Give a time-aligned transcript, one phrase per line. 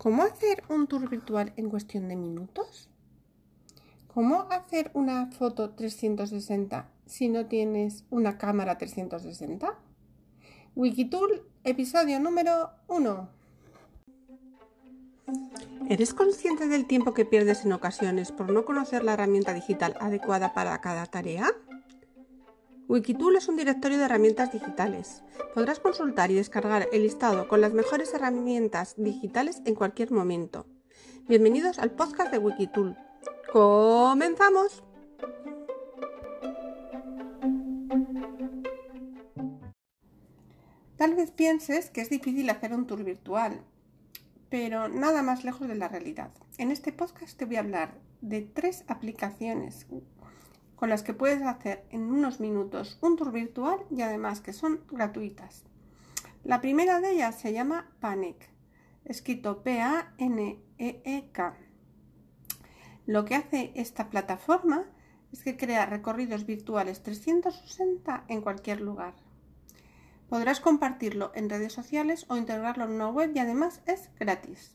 [0.00, 2.88] ¿Cómo hacer un tour virtual en cuestión de minutos?
[4.06, 9.74] ¿Cómo hacer una foto 360 si no tienes una cámara 360?
[10.74, 13.28] Wikitool, episodio número 1.
[15.90, 20.54] ¿Eres consciente del tiempo que pierdes en ocasiones por no conocer la herramienta digital adecuada
[20.54, 21.52] para cada tarea?
[22.90, 25.22] Wikitool es un directorio de herramientas digitales.
[25.54, 30.66] Podrás consultar y descargar el listado con las mejores herramientas digitales en cualquier momento.
[31.28, 32.96] Bienvenidos al podcast de Wikitool.
[33.52, 34.82] ¡Comenzamos!
[40.96, 43.62] Tal vez pienses que es difícil hacer un tour virtual,
[44.48, 46.32] pero nada más lejos de la realidad.
[46.58, 49.86] En este podcast te voy a hablar de tres aplicaciones
[50.80, 54.80] con las que puedes hacer en unos minutos un tour virtual y además que son
[54.90, 55.64] gratuitas.
[56.42, 58.48] La primera de ellas se llama Panic,
[59.04, 61.54] escrito P-A-N-E-E-K.
[63.04, 64.86] Lo que hace esta plataforma
[65.32, 69.12] es que crea recorridos virtuales 360 en cualquier lugar.
[70.30, 74.74] Podrás compartirlo en redes sociales o integrarlo en una web y además es gratis.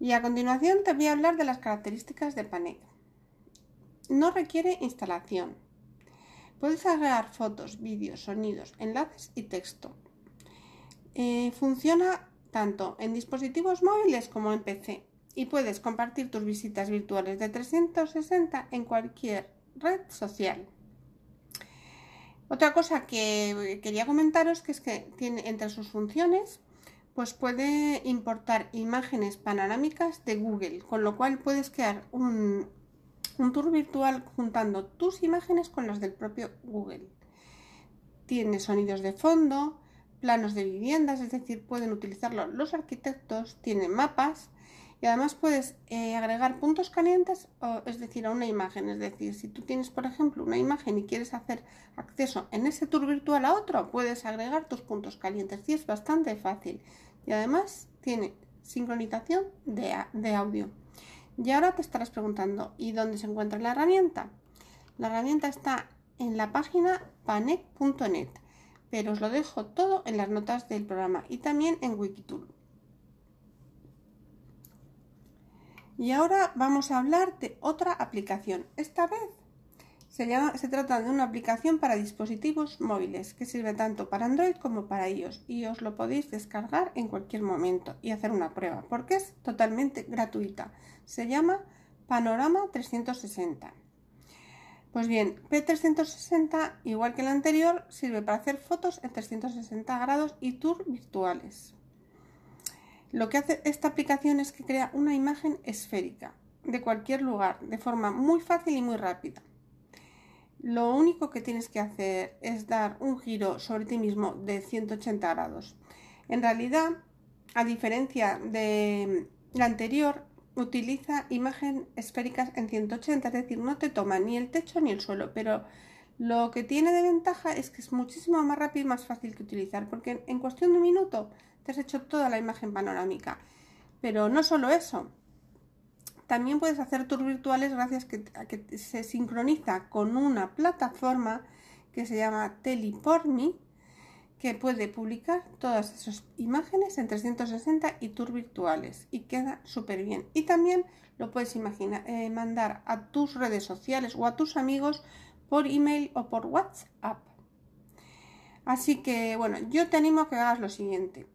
[0.00, 2.80] Y a continuación te voy a hablar de las características de Panic.
[4.12, 5.56] No requiere instalación.
[6.60, 9.96] Puedes agregar fotos, vídeos, sonidos, enlaces y texto.
[11.14, 15.02] Eh, funciona tanto en dispositivos móviles como en PC
[15.34, 20.66] y puedes compartir tus visitas virtuales de 360 en cualquier red social.
[22.48, 26.60] Otra cosa que quería comentaros que es que tiene entre sus funciones
[27.14, 32.68] pues puede importar imágenes panorámicas de Google, con lo cual puedes crear un,
[33.38, 37.08] un tour virtual juntando tus imágenes con las del propio Google.
[38.26, 39.80] Tiene sonidos de fondo,
[40.20, 44.50] planos de viviendas, es decir, pueden utilizarlo los arquitectos, tiene mapas
[45.02, 47.48] y además puedes eh, agregar puntos calientes,
[47.86, 48.88] es decir, a una imagen.
[48.88, 51.64] Es decir, si tú tienes, por ejemplo, una imagen y quieres hacer
[51.96, 56.36] acceso en ese tour virtual a otro, puedes agregar tus puntos calientes y es bastante
[56.36, 56.80] fácil.
[57.26, 60.70] Y además tiene sincronización de audio.
[61.36, 64.30] Y ahora te estarás preguntando, ¿y dónde se encuentra la herramienta?
[64.98, 65.88] La herramienta está
[66.18, 68.28] en la página panec.net,
[68.90, 72.48] pero os lo dejo todo en las notas del programa y también en Wikitool.
[75.98, 78.66] Y ahora vamos a hablar de otra aplicación.
[78.76, 79.41] Esta vez
[80.12, 85.08] se, trata de una aplicación para dispositivos móviles que sirve tanto para Android como para
[85.08, 89.32] iOS y os lo podéis descargar en cualquier momento y hacer una prueba porque es
[89.42, 90.70] totalmente gratuita.
[91.06, 91.64] Se llama
[92.08, 93.72] Panorama 360.
[94.92, 100.52] Pues bien, P360, igual que el anterior, sirve para hacer fotos en 360 grados y
[100.58, 101.72] tour virtuales.
[103.12, 106.34] Lo que hace esta aplicación es que crea una imagen esférica
[106.64, 109.42] de cualquier lugar de forma muy fácil y muy rápida.
[110.62, 115.34] Lo único que tienes que hacer es dar un giro sobre ti mismo de 180
[115.34, 115.76] grados.
[116.28, 116.90] En realidad,
[117.54, 120.24] a diferencia de la anterior,
[120.54, 125.00] utiliza imagen esféricas en 180, es decir, no te toma ni el techo ni el
[125.00, 125.64] suelo, pero
[126.18, 129.42] lo que tiene de ventaja es que es muchísimo más rápido y más fácil que
[129.42, 131.30] utilizar, porque en cuestión de un minuto
[131.64, 133.38] te has hecho toda la imagen panorámica.
[134.00, 135.10] Pero no solo eso,
[136.26, 141.42] también puedes hacer tours virtuales gracias a que se sincroniza con una plataforma
[141.92, 143.52] que se llama Teleportme
[144.38, 150.26] que puede publicar todas esas imágenes en 360 y tours virtuales y queda súper bien.
[150.34, 150.84] Y también
[151.18, 155.04] lo puedes imaginar, eh, mandar a tus redes sociales o a tus amigos
[155.48, 157.18] por email o por WhatsApp.
[158.64, 161.26] Así que bueno, yo te animo a que hagas lo siguiente.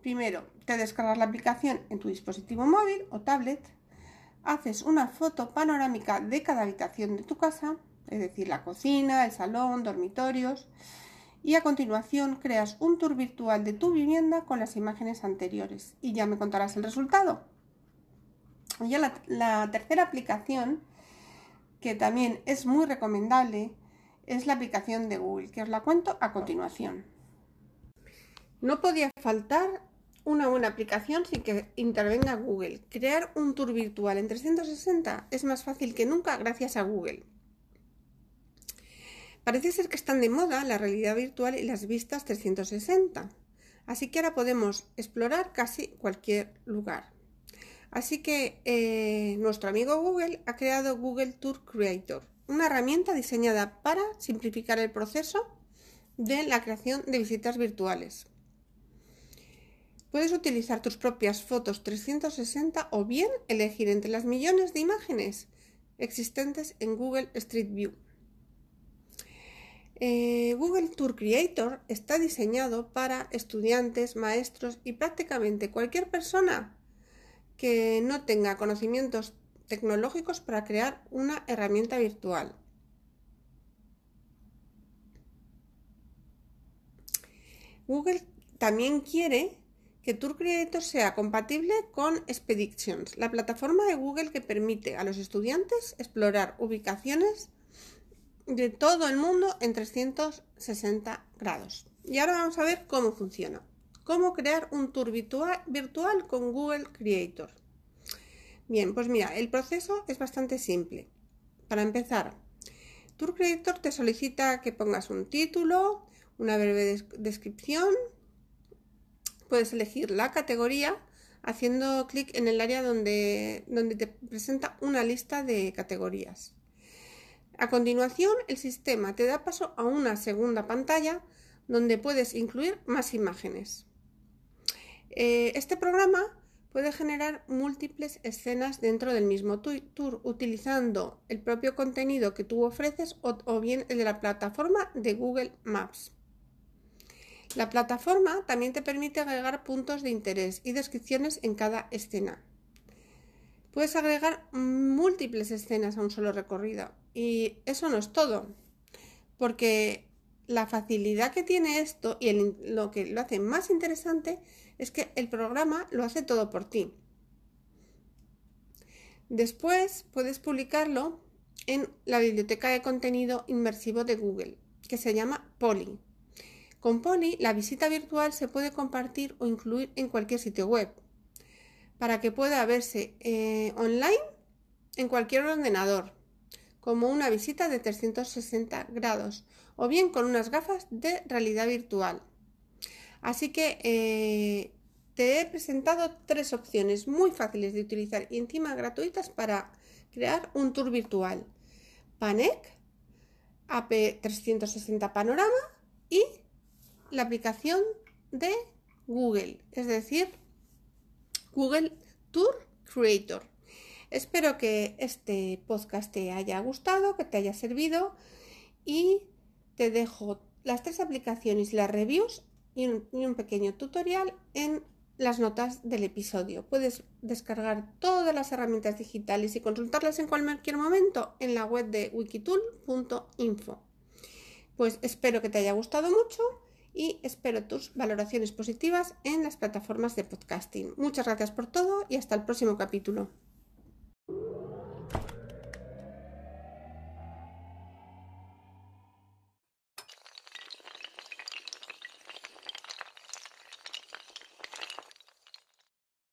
[0.00, 3.62] Primero, te descargas la aplicación en tu dispositivo móvil o tablet
[4.44, 7.76] haces una foto panorámica de cada habitación de tu casa,
[8.08, 10.68] es decir, la cocina, el salón, dormitorios,
[11.44, 16.12] y a continuación creas un tour virtual de tu vivienda con las imágenes anteriores y
[16.12, 17.44] ya me contarás el resultado.
[18.80, 20.80] Ya la, la tercera aplicación,
[21.80, 23.72] que también es muy recomendable,
[24.26, 27.04] es la aplicación de Google, que os la cuento a continuación.
[28.60, 29.82] No podía faltar
[30.24, 32.80] una buena aplicación sin que intervenga Google.
[32.90, 37.24] Crear un tour virtual en 360 es más fácil que nunca gracias a Google.
[39.44, 43.28] Parece ser que están de moda la realidad virtual y las vistas 360,
[43.86, 47.10] así que ahora podemos explorar casi cualquier lugar.
[47.90, 54.02] Así que eh, nuestro amigo Google ha creado Google Tour Creator, una herramienta diseñada para
[54.18, 55.46] simplificar el proceso
[56.16, 58.26] de la creación de visitas virtuales.
[60.12, 65.48] Puedes utilizar tus propias fotos 360 o bien elegir entre las millones de imágenes
[65.96, 67.94] existentes en Google Street View.
[69.96, 76.76] Eh, Google Tour Creator está diseñado para estudiantes, maestros y prácticamente cualquier persona
[77.56, 79.32] que no tenga conocimientos
[79.66, 82.54] tecnológicos para crear una herramienta virtual.
[87.86, 88.22] Google
[88.58, 89.61] también quiere
[90.02, 95.16] que Tour Creator sea compatible con Expeditions, la plataforma de Google que permite a los
[95.16, 97.50] estudiantes explorar ubicaciones
[98.46, 101.86] de todo el mundo en 360 grados.
[102.04, 103.62] Y ahora vamos a ver cómo funciona.
[104.04, 107.50] Cómo crear un tour virtual, con Google Creator.
[108.66, 111.08] Bien, pues mira, el proceso es bastante simple.
[111.68, 112.36] Para empezar,
[113.16, 116.04] Tour Creator te solicita que pongas un título,
[116.38, 117.94] una breve descripción.
[119.52, 120.96] Puedes elegir la categoría
[121.42, 126.54] haciendo clic en el área donde, donde te presenta una lista de categorías.
[127.58, 131.22] A continuación, el sistema te da paso a una segunda pantalla
[131.68, 133.84] donde puedes incluir más imágenes.
[135.10, 136.34] Eh, este programa
[136.72, 143.16] puede generar múltiples escenas dentro del mismo tour utilizando el propio contenido que tú ofreces
[143.20, 146.12] o bien el de la plataforma de Google Maps.
[147.54, 152.42] La plataforma también te permite agregar puntos de interés y descripciones en cada escena.
[153.72, 158.54] Puedes agregar múltiples escenas a un solo recorrido y eso no es todo,
[159.38, 160.08] porque
[160.46, 164.40] la facilidad que tiene esto y lo que lo hace más interesante
[164.78, 166.92] es que el programa lo hace todo por ti.
[169.28, 171.20] Después puedes publicarlo
[171.66, 174.58] en la biblioteca de contenido inmersivo de Google,
[174.88, 175.98] que se llama Poly.
[176.82, 180.92] Con Poly, la visita virtual se puede compartir o incluir en cualquier sitio web,
[181.96, 184.18] para que pueda verse eh, online
[184.96, 186.12] en cualquier ordenador,
[186.80, 189.44] como una visita de 360 grados,
[189.76, 192.20] o bien con unas gafas de realidad virtual.
[193.20, 194.72] Así que eh,
[195.14, 199.70] te he presentado tres opciones muy fáciles de utilizar y encima gratuitas para
[200.10, 201.46] crear un tour virtual.
[202.18, 202.58] PANEC,
[203.68, 205.52] AP360 Panorama
[206.10, 206.41] y
[207.12, 207.80] la aplicación
[208.32, 208.50] de
[209.06, 210.28] Google, es decir,
[211.52, 211.92] Google
[212.30, 213.42] Tour Creator.
[214.10, 218.14] Espero que este podcast te haya gustado, que te haya servido
[218.84, 219.22] y
[219.76, 222.42] te dejo las tres aplicaciones las reviews
[222.74, 224.82] y un, pequeño tutorial en
[225.18, 226.66] las notas del episodio.
[226.66, 232.10] Puedes descargar todas las herramientas digitales y consultarlas en cualquier momento en la web de
[232.14, 233.82] wikitool.info.
[234.76, 236.42] Pues espero que te haya gustado mucho
[236.94, 240.94] y espero tus valoraciones positivas en las plataformas de podcasting.
[240.96, 243.30] Muchas gracias por todo y hasta el próximo capítulo.